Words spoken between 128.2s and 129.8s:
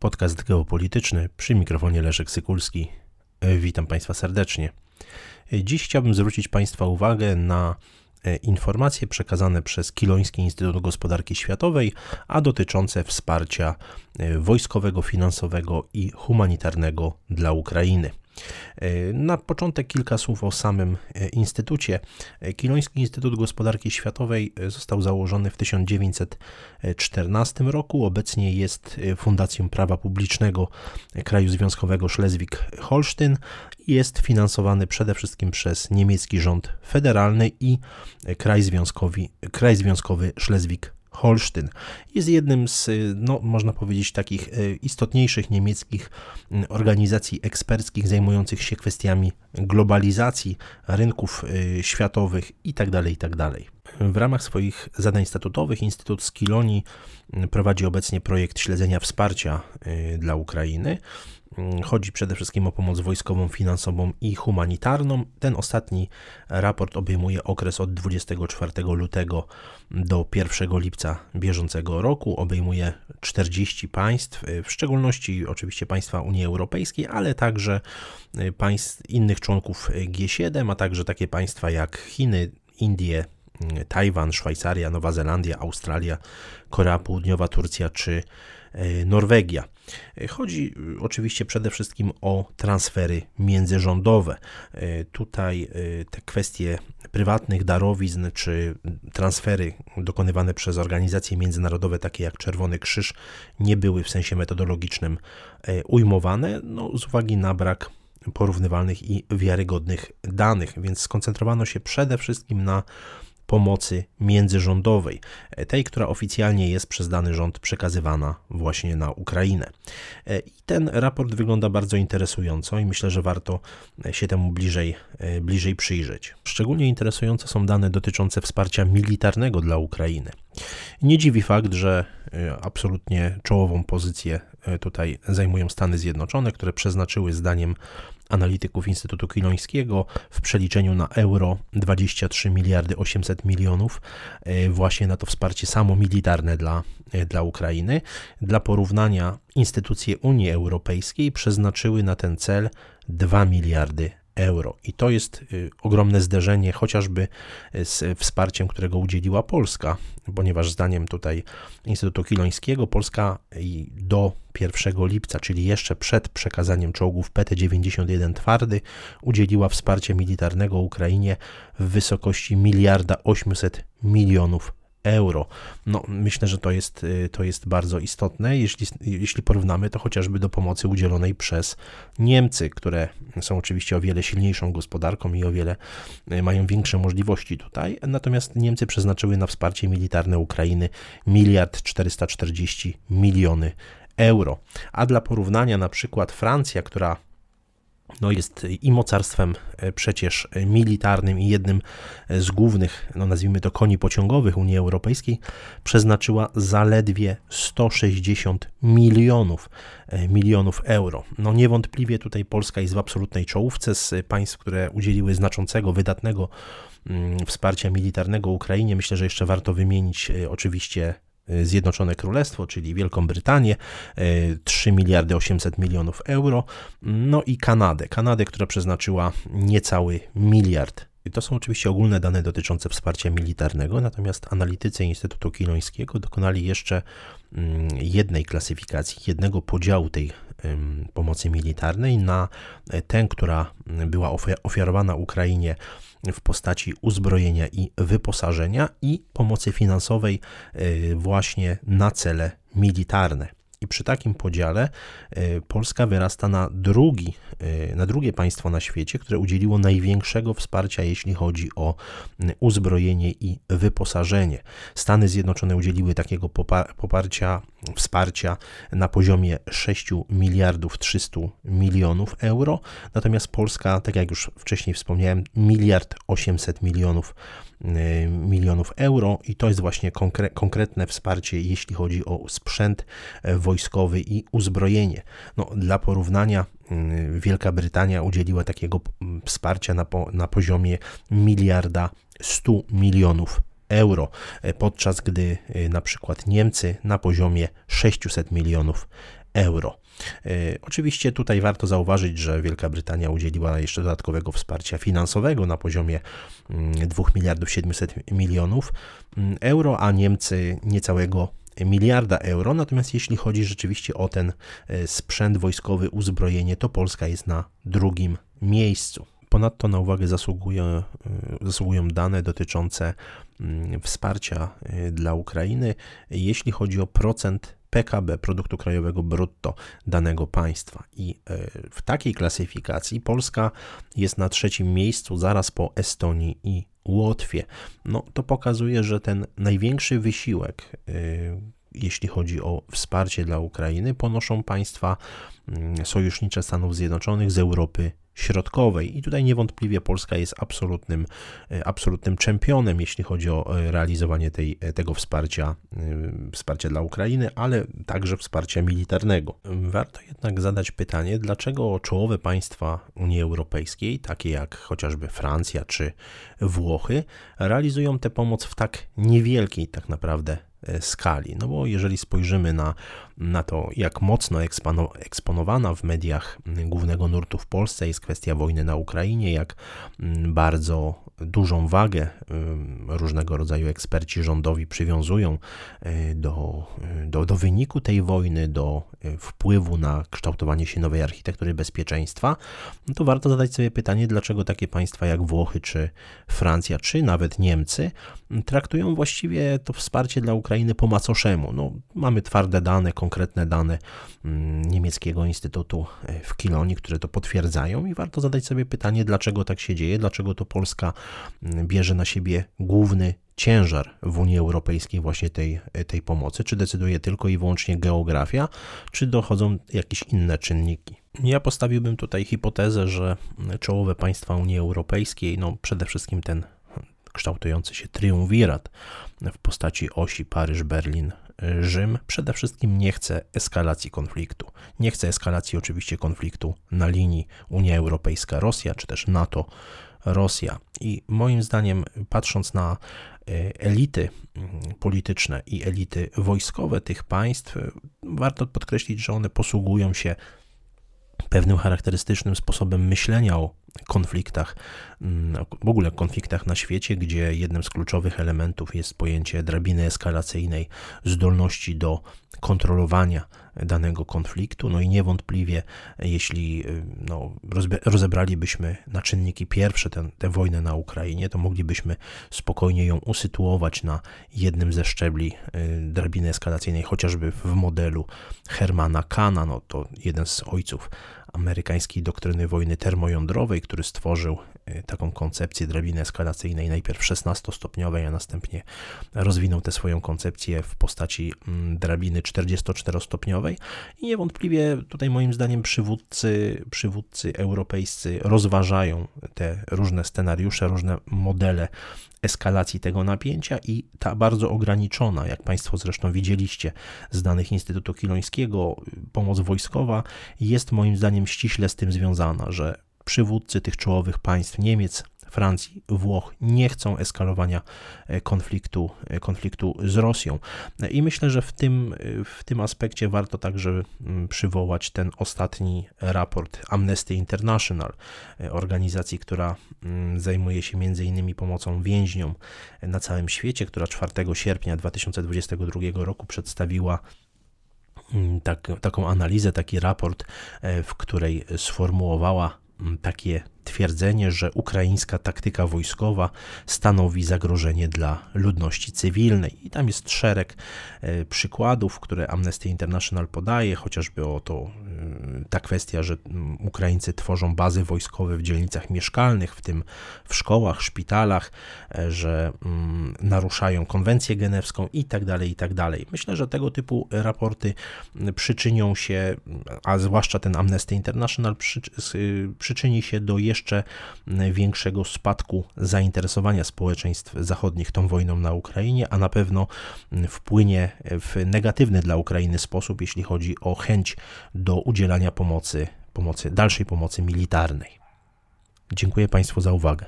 wsparcia militarnego dla